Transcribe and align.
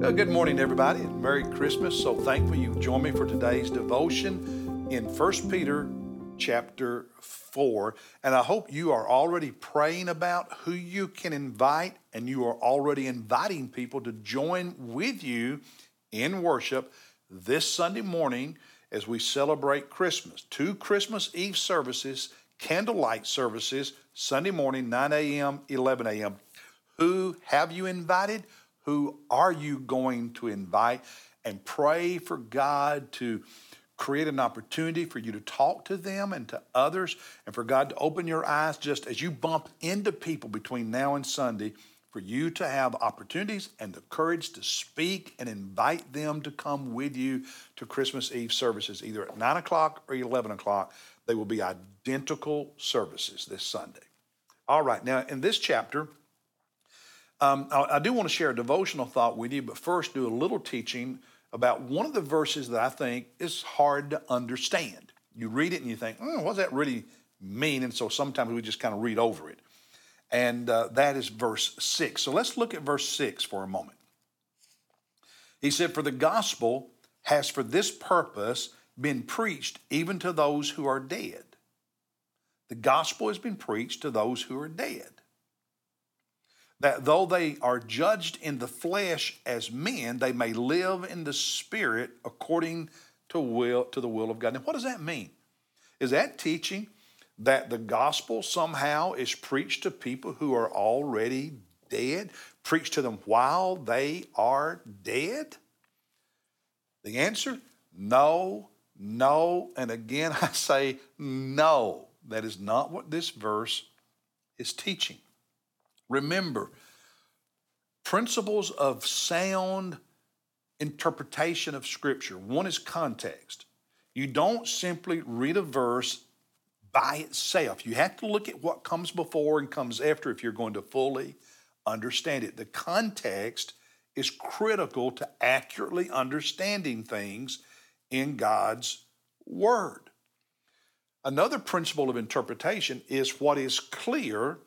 Well, 0.00 0.12
good 0.12 0.30
morning, 0.30 0.58
everybody, 0.58 1.00
and 1.00 1.20
Merry 1.20 1.44
Christmas. 1.44 2.02
So 2.02 2.14
thankful 2.14 2.56
you 2.56 2.74
joined 2.76 3.02
me 3.02 3.10
for 3.10 3.26
today's 3.26 3.68
devotion 3.68 4.88
in 4.90 5.04
1 5.04 5.50
Peter 5.50 5.90
chapter 6.38 7.08
4. 7.20 7.94
And 8.24 8.34
I 8.34 8.42
hope 8.42 8.72
you 8.72 8.92
are 8.92 9.06
already 9.06 9.50
praying 9.50 10.08
about 10.08 10.50
who 10.60 10.72
you 10.72 11.06
can 11.06 11.34
invite, 11.34 11.98
and 12.14 12.26
you 12.26 12.46
are 12.46 12.54
already 12.54 13.08
inviting 13.08 13.68
people 13.68 14.00
to 14.00 14.12
join 14.12 14.74
with 14.78 15.22
you 15.22 15.60
in 16.10 16.42
worship 16.42 16.94
this 17.28 17.70
Sunday 17.70 18.00
morning 18.00 18.56
as 18.90 19.06
we 19.06 19.18
celebrate 19.18 19.90
Christmas. 19.90 20.44
Two 20.48 20.74
Christmas 20.76 21.30
Eve 21.34 21.58
services, 21.58 22.30
candlelight 22.58 23.26
services, 23.26 23.92
Sunday 24.14 24.50
morning, 24.50 24.88
9 24.88 25.12
a.m., 25.12 25.60
11 25.68 26.06
a.m. 26.06 26.36
Who 26.96 27.36
have 27.44 27.70
you 27.70 27.84
invited? 27.84 28.44
Who 28.90 29.20
are 29.30 29.52
you 29.52 29.78
going 29.78 30.32
to 30.32 30.48
invite? 30.48 31.04
And 31.44 31.64
pray 31.64 32.18
for 32.18 32.36
God 32.36 33.12
to 33.12 33.44
create 33.96 34.26
an 34.26 34.40
opportunity 34.40 35.04
for 35.04 35.20
you 35.20 35.30
to 35.30 35.38
talk 35.38 35.84
to 35.84 35.96
them 35.96 36.32
and 36.32 36.48
to 36.48 36.60
others, 36.74 37.14
and 37.46 37.54
for 37.54 37.62
God 37.62 37.90
to 37.90 37.94
open 37.94 38.26
your 38.26 38.44
eyes 38.44 38.78
just 38.78 39.06
as 39.06 39.22
you 39.22 39.30
bump 39.30 39.68
into 39.80 40.10
people 40.10 40.48
between 40.50 40.90
now 40.90 41.14
and 41.14 41.24
Sunday, 41.24 41.72
for 42.10 42.18
you 42.18 42.50
to 42.50 42.66
have 42.66 42.96
opportunities 42.96 43.68
and 43.78 43.94
the 43.94 44.00
courage 44.10 44.52
to 44.54 44.62
speak 44.64 45.36
and 45.38 45.48
invite 45.48 46.12
them 46.12 46.42
to 46.42 46.50
come 46.50 46.92
with 46.92 47.16
you 47.16 47.44
to 47.76 47.86
Christmas 47.86 48.32
Eve 48.32 48.52
services, 48.52 49.04
either 49.04 49.22
at 49.22 49.38
9 49.38 49.56
o'clock 49.56 50.02
or 50.08 50.16
11 50.16 50.50
o'clock. 50.50 50.92
They 51.26 51.36
will 51.36 51.44
be 51.44 51.62
identical 51.62 52.72
services 52.76 53.46
this 53.46 53.62
Sunday. 53.62 54.00
All 54.66 54.82
right, 54.82 55.04
now 55.04 55.24
in 55.28 55.42
this 55.42 55.60
chapter, 55.60 56.08
um, 57.40 57.68
I, 57.70 57.86
I 57.92 57.98
do 57.98 58.12
want 58.12 58.28
to 58.28 58.34
share 58.34 58.50
a 58.50 58.56
devotional 58.56 59.06
thought 59.06 59.36
with 59.36 59.52
you, 59.52 59.62
but 59.62 59.78
first 59.78 60.14
do 60.14 60.26
a 60.26 60.28
little 60.28 60.60
teaching 60.60 61.20
about 61.52 61.82
one 61.82 62.06
of 62.06 62.12
the 62.12 62.20
verses 62.20 62.68
that 62.68 62.80
I 62.80 62.88
think 62.88 63.26
is 63.38 63.62
hard 63.62 64.10
to 64.10 64.22
understand. 64.28 65.12
You 65.34 65.48
read 65.48 65.72
it 65.72 65.80
and 65.80 65.90
you 65.90 65.96
think, 65.96 66.18
oh, 66.20 66.40
what 66.42 66.50
does 66.50 66.56
that 66.58 66.72
really 66.72 67.04
mean? 67.40 67.82
And 67.82 67.94
so 67.94 68.08
sometimes 68.08 68.52
we 68.52 68.62
just 68.62 68.80
kind 68.80 68.94
of 68.94 69.00
read 69.00 69.18
over 69.18 69.48
it. 69.50 69.58
And 70.30 70.68
uh, 70.70 70.88
that 70.92 71.16
is 71.16 71.28
verse 71.28 71.74
6. 71.78 72.22
So 72.22 72.30
let's 72.30 72.56
look 72.56 72.74
at 72.74 72.82
verse 72.82 73.08
6 73.08 73.42
for 73.44 73.64
a 73.64 73.68
moment. 73.68 73.98
He 75.60 75.70
said, 75.70 75.92
For 75.92 76.02
the 76.02 76.12
gospel 76.12 76.90
has 77.22 77.48
for 77.48 77.62
this 77.62 77.90
purpose 77.90 78.70
been 79.00 79.22
preached 79.22 79.78
even 79.88 80.18
to 80.20 80.32
those 80.32 80.70
who 80.70 80.86
are 80.86 81.00
dead. 81.00 81.44
The 82.68 82.74
gospel 82.76 83.28
has 83.28 83.38
been 83.38 83.56
preached 83.56 84.02
to 84.02 84.10
those 84.10 84.42
who 84.42 84.58
are 84.60 84.68
dead 84.68 85.19
that 86.80 87.04
though 87.04 87.26
they 87.26 87.56
are 87.60 87.78
judged 87.78 88.38
in 88.42 88.58
the 88.58 88.66
flesh 88.66 89.38
as 89.44 89.70
men, 89.70 90.18
they 90.18 90.32
may 90.32 90.52
live 90.52 91.04
in 91.04 91.24
the 91.24 91.32
spirit 91.32 92.10
according 92.24 92.88
to 93.28 93.38
will 93.38 93.84
to 93.84 94.00
the 94.00 94.08
will 94.08 94.30
of 94.30 94.38
God. 94.38 94.54
Now, 94.54 94.60
what 94.60 94.72
does 94.72 94.84
that 94.84 95.00
mean? 95.00 95.30
Is 96.00 96.10
that 96.10 96.38
teaching 96.38 96.88
that 97.38 97.70
the 97.70 97.78
gospel 97.78 98.42
somehow 98.42 99.12
is 99.12 99.34
preached 99.34 99.82
to 99.82 99.90
people 99.90 100.32
who 100.32 100.54
are 100.54 100.72
already 100.72 101.52
dead, 101.90 102.30
preached 102.62 102.94
to 102.94 103.02
them 103.02 103.18
while 103.26 103.76
they 103.76 104.24
are 104.34 104.80
dead? 105.02 105.56
The 107.04 107.18
answer 107.18 107.58
no, 107.96 108.70
no, 108.98 109.70
and 109.76 109.90
again 109.90 110.32
I 110.42 110.48
say 110.48 110.96
no. 111.18 112.08
That 112.28 112.44
is 112.44 112.58
not 112.58 112.90
what 112.90 113.10
this 113.10 113.30
verse 113.30 113.84
is 114.58 114.72
teaching. 114.72 115.18
Remember, 116.10 116.70
principles 118.04 118.70
of 118.72 119.06
sound 119.06 119.96
interpretation 120.80 121.74
of 121.74 121.86
Scripture. 121.86 122.36
One 122.36 122.66
is 122.66 122.78
context. 122.78 123.66
You 124.14 124.26
don't 124.26 124.66
simply 124.66 125.22
read 125.24 125.56
a 125.56 125.62
verse 125.62 126.24
by 126.92 127.18
itself. 127.18 127.86
You 127.86 127.94
have 127.94 128.16
to 128.16 128.26
look 128.26 128.48
at 128.48 128.62
what 128.62 128.82
comes 128.82 129.12
before 129.12 129.60
and 129.60 129.70
comes 129.70 130.00
after 130.00 130.30
if 130.30 130.42
you're 130.42 130.52
going 130.52 130.74
to 130.74 130.82
fully 130.82 131.36
understand 131.86 132.42
it. 132.42 132.56
The 132.56 132.64
context 132.64 133.74
is 134.16 134.30
critical 134.30 135.12
to 135.12 135.28
accurately 135.40 136.10
understanding 136.10 137.04
things 137.04 137.60
in 138.10 138.36
God's 138.36 139.04
Word. 139.46 140.10
Another 141.24 141.58
principle 141.58 142.10
of 142.10 142.16
interpretation 142.16 143.02
is 143.08 143.40
what 143.40 143.58
is 143.58 143.78
clear 143.78 144.58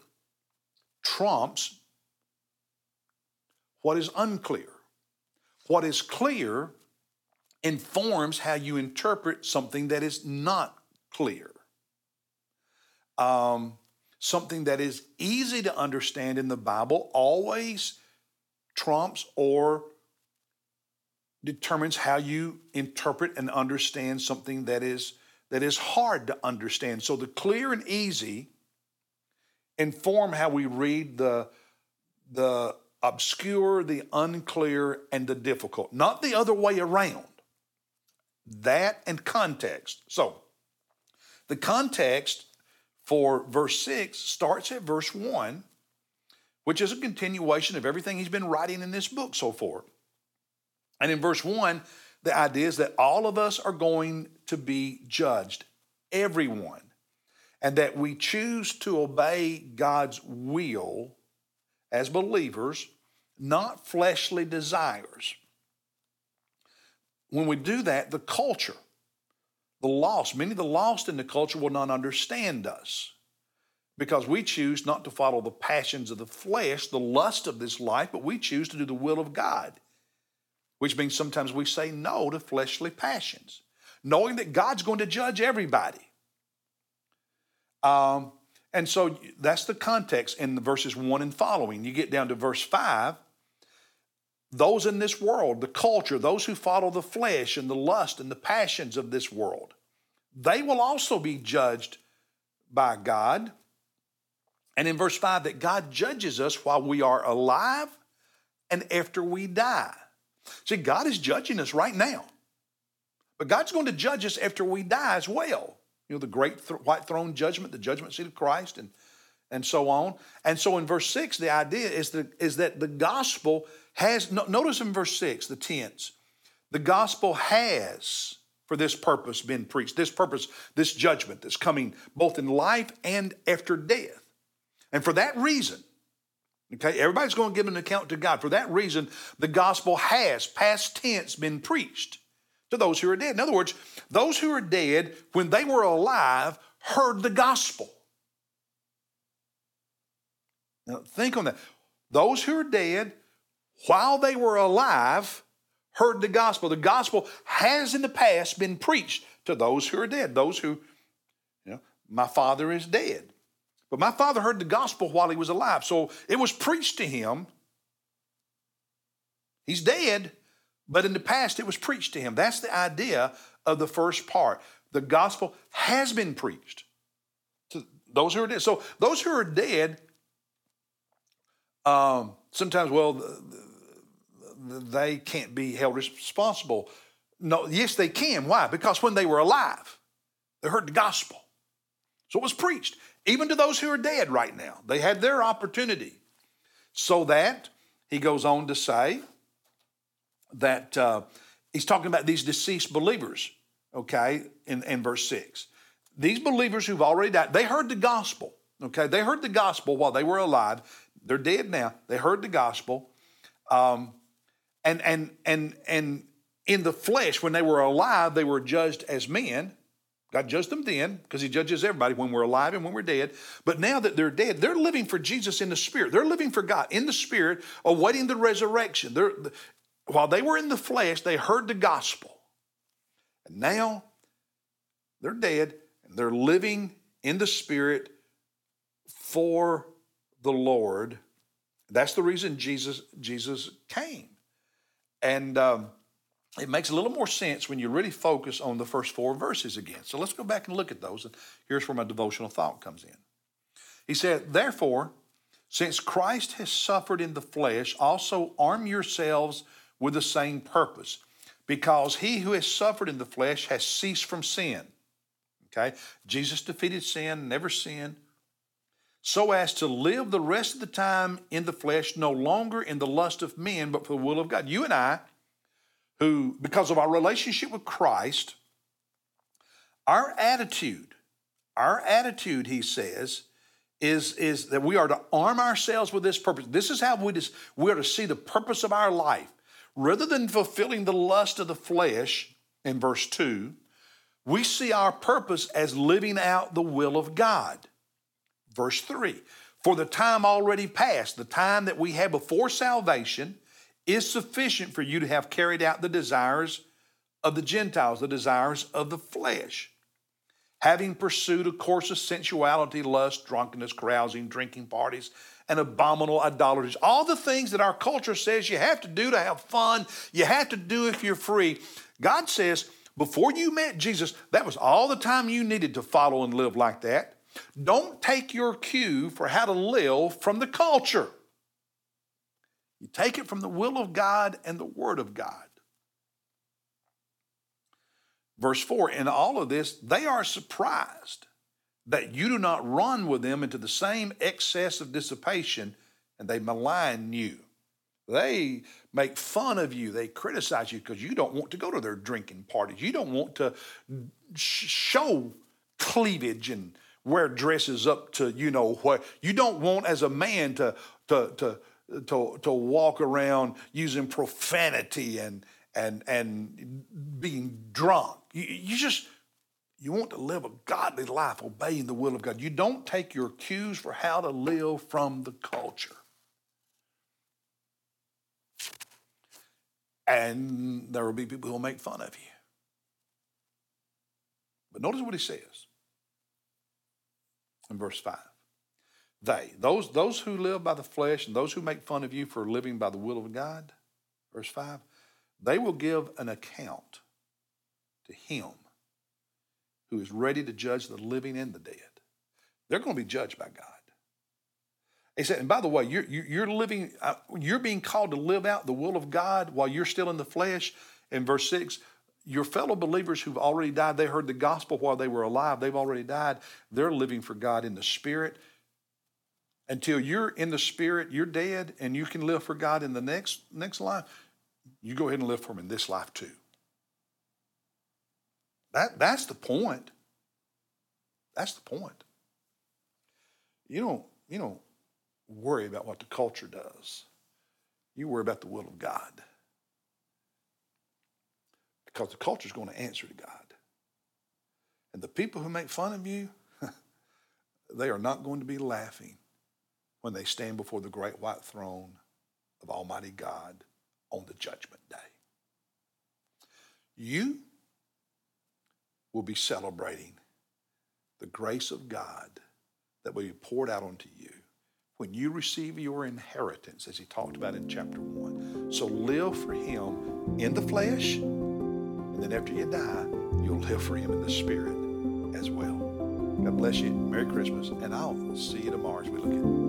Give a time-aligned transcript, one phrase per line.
[1.03, 1.80] trumps
[3.81, 4.69] what is unclear.
[5.68, 6.72] What is clear
[7.64, 10.78] informs how you interpret something that is not
[11.12, 11.52] clear.
[13.18, 13.78] Um,
[14.19, 18.00] something that is easy to understand in the Bible always
[18.75, 19.84] trumps or
[21.44, 25.13] determines how you interpret and understand something that is
[25.52, 27.03] that is hard to understand.
[27.03, 28.53] So the clear and easy
[29.78, 31.47] inform how we read the,
[32.31, 37.25] the obscure, the unclear, and the difficult, not the other way around.
[38.45, 40.01] That and context.
[40.09, 40.41] So,
[41.47, 42.45] the context
[43.06, 45.63] for verse 6 starts at verse 1,
[46.63, 49.83] which is a continuation of everything he's been writing in this book so far.
[51.01, 51.81] And in verse 1,
[52.23, 55.66] the idea is that all of us are going to be judged,
[56.12, 56.81] everyone
[57.63, 61.16] and that we choose to obey God's will
[61.94, 62.85] as believers,
[63.40, 65.34] not fleshly desires.
[67.29, 68.75] When we do that, the culture,
[69.81, 73.13] the lost, many of the lost in the culture will not understand us
[73.97, 77.80] because we choose not to follow the passions of the flesh, the lust of this
[77.80, 79.80] life, but we choose to do the will of God,
[80.80, 83.62] which means sometimes we say no to fleshly passions,
[84.03, 86.00] knowing that God's going to judge everybody.
[87.83, 88.31] Um,
[88.73, 91.83] and so that's the context in the verses one and following.
[91.83, 93.16] You get down to verse five.
[94.51, 98.29] Those in this world, the culture, those who follow the flesh and the lust and
[98.29, 99.73] the passions of this world,
[100.35, 101.97] they will also be judged
[102.71, 103.51] by God.
[104.77, 107.89] And in verse 5, that God judges us while we are alive
[108.69, 109.94] and after we die.
[110.65, 112.25] See, God is judging us right now,
[113.38, 115.77] but God's going to judge us after we die as well
[116.13, 118.89] know, the great th- white throne judgment, the judgment seat of Christ, and,
[119.51, 120.15] and so on.
[120.45, 124.45] And so in verse 6, the idea is, that is that the gospel has, no,
[124.45, 126.13] notice in verse 6, the tense,
[126.71, 132.39] the gospel has for this purpose been preached, this purpose, this judgment that's coming both
[132.39, 134.21] in life and after death.
[134.92, 135.83] And for that reason,
[136.74, 138.42] okay, everybody's going to give an account to God.
[138.42, 142.19] For that reason, the gospel has, past tense, been preached
[142.74, 143.36] to those who are dead.
[143.36, 143.74] In other words,
[144.10, 147.90] those who are dead, when they were alive, heard the gospel.
[150.86, 151.56] Now, think on that.
[152.12, 153.14] Those who are dead,
[153.88, 155.44] while they were alive,
[155.94, 156.70] heard the gospel.
[156.70, 160.80] The gospel has in the past been preached to those who are dead, those who,
[161.66, 161.80] you know,
[162.10, 163.30] my father is dead.
[163.90, 165.84] But my father heard the gospel while he was alive.
[165.84, 167.46] So it was preached to him.
[169.68, 170.31] He's dead,
[170.88, 172.35] but in the past it was preached to him.
[172.35, 173.33] That's the idea
[173.65, 174.62] of the first part.
[174.91, 176.83] The gospel has been preached
[177.71, 178.62] to those who are dead.
[178.62, 180.01] So those who are dead,
[181.85, 183.21] um, sometimes, well,
[184.57, 186.89] they can't be held responsible.
[187.39, 188.47] No, yes, they can.
[188.47, 188.68] Why?
[188.68, 189.97] Because when they were alive,
[190.62, 191.41] they heard the gospel.
[192.29, 192.95] So it was preached,
[193.25, 194.79] even to those who are dead right now.
[194.88, 196.13] They had their opportunity.
[196.94, 197.69] So that,
[198.07, 199.19] he goes on to say,
[200.53, 201.21] that uh,
[201.71, 203.51] he's talking about these deceased believers,
[203.94, 205.67] okay, in, in verse 6.
[206.17, 209.07] These believers who've already died, they heard the gospel, okay?
[209.07, 210.81] They heard the gospel while they were alive.
[211.25, 211.95] They're dead now.
[212.07, 213.09] They heard the gospel.
[213.71, 214.13] Um,
[214.83, 216.23] and, and, and, and
[216.67, 219.73] in the flesh, when they were alive, they were judged as men.
[220.31, 223.33] God judged them then because He judges everybody when we're alive and when we're dead.
[223.65, 226.11] But now that they're dead, they're living for Jesus in the Spirit.
[226.11, 229.13] They're living for God in the Spirit, awaiting the resurrection.
[229.13, 229.33] They're,
[230.07, 232.39] while they were in the flesh, they heard the gospel.
[233.47, 234.03] And now
[235.21, 238.09] they're dead and they're living in the Spirit
[239.07, 239.88] for
[240.41, 241.17] the Lord.
[241.89, 244.29] That's the reason Jesus, Jesus came.
[245.21, 245.89] And um,
[246.59, 249.77] it makes a little more sense when you really focus on the first four verses
[249.77, 250.01] again.
[250.03, 251.25] So let's go back and look at those.
[251.25, 251.35] And
[251.69, 253.15] here's where my devotional thought comes in.
[254.05, 255.11] He said, Therefore,
[255.69, 259.63] since Christ has suffered in the flesh, also arm yourselves
[260.03, 261.19] with the same purpose,
[261.65, 264.81] because he who has suffered in the flesh has ceased from sin.
[265.71, 265.95] Okay?
[266.27, 268.17] Jesus defeated sin, never sinned,
[269.21, 273.00] so as to live the rest of the time in the flesh, no longer in
[273.00, 274.67] the lust of men, but for the will of God.
[274.67, 275.19] You and I,
[276.19, 278.55] who, because of our relationship with Christ,
[280.05, 281.15] our attitude,
[281.77, 283.44] our attitude, he says,
[284.01, 286.65] is, is that we are to arm ourselves with this purpose.
[286.67, 289.47] This is how we, just, we are to see the purpose of our life.
[289.95, 293.74] Rather than fulfilling the lust of the flesh in verse 2,
[294.45, 297.80] we see our purpose as living out the will of God.
[298.74, 299.42] Verse 3
[299.84, 303.57] For the time already past, the time that we have before salvation,
[304.06, 306.81] is sufficient for you to have carried out the desires
[307.44, 309.92] of the Gentiles, the desires of the flesh.
[310.80, 315.31] Having pursued a course of sensuality, lust, drunkenness, carousing, drinking parties,
[315.69, 316.98] and abominable idolatries.
[317.01, 320.45] All the things that our culture says you have to do to have fun, you
[320.45, 321.80] have to do if you're free.
[322.21, 326.44] God says, before you met Jesus, that was all the time you needed to follow
[326.44, 327.36] and live like that.
[327.81, 331.30] Don't take your cue for how to live from the culture.
[333.00, 335.65] You take it from the will of God and the Word of God.
[338.57, 341.45] Verse 4 In all of this, they are surprised
[342.07, 345.95] that you do not run with them into the same excess of dissipation
[346.39, 347.57] and they malign you.
[348.27, 348.83] They
[349.13, 350.11] make fun of you.
[350.11, 353.01] They criticize you because you don't want to go to their drinking parties.
[353.01, 353.73] You don't want to
[354.55, 355.51] show
[356.00, 360.73] cleavage and wear dresses up to you know what you don't want as a man
[360.75, 360.95] to
[361.27, 361.79] to to
[362.27, 367.03] to, to walk around using profanity and and and
[367.39, 369.27] being drunk you, you just
[370.03, 372.60] you want to live a godly life obeying the will of god.
[372.60, 376.17] You don't take your cues for how to live from the culture.
[380.27, 382.51] And there will be people who will make fun of you.
[384.91, 385.88] But notice what he says
[387.89, 388.38] in verse 5.
[389.41, 392.45] They, those, those who live by the flesh and those who make fun of you
[392.45, 393.93] for living by the will of God,
[394.53, 395.00] verse 5,
[395.62, 397.22] they will give an account
[398.27, 398.72] to him
[400.13, 401.96] who is ready to judge the living and the dead.
[402.88, 403.88] They're going to be judged by God.
[405.36, 408.67] He said, and by the way, you're, you're living, uh, you're being called to live
[408.67, 410.93] out the will of God while you're still in the flesh.
[411.32, 411.98] In verse 6,
[412.46, 415.96] your fellow believers who've already died, they heard the gospel while they were alive, they've
[415.96, 416.58] already died.
[416.91, 418.58] They're living for God in the spirit.
[419.89, 423.22] Until you're in the spirit, you're dead, and you can live for God in the
[423.22, 424.25] next, next life,
[425.01, 426.51] you go ahead and live for Him in this life too.
[428.93, 430.12] That, that's the point.
[431.55, 432.23] That's the point.
[433.88, 434.79] You don't, you don't
[435.47, 437.25] worry about what the culture does.
[438.15, 439.31] You worry about the will of God
[442.05, 443.47] because the culture is going to answer to God.
[445.13, 446.50] And the people who make fun of you,
[447.93, 449.38] they are not going to be laughing
[450.21, 452.13] when they stand before the great white throne
[452.81, 453.83] of Almighty God
[454.31, 455.15] on the judgment day.
[457.15, 457.59] You
[459.34, 460.34] will be celebrating
[461.40, 462.50] the grace of God
[463.25, 464.50] that will be poured out onto you
[465.18, 468.92] when you receive your inheritance, as he talked about in chapter 1.
[468.92, 473.25] So live for him in the flesh, and then after you die,
[473.63, 474.96] you'll live for him in the spirit
[475.56, 475.98] as well.
[476.63, 477.12] God bless you.
[477.12, 477.90] Merry Christmas.
[477.90, 479.83] And I'll see you tomorrow as we look at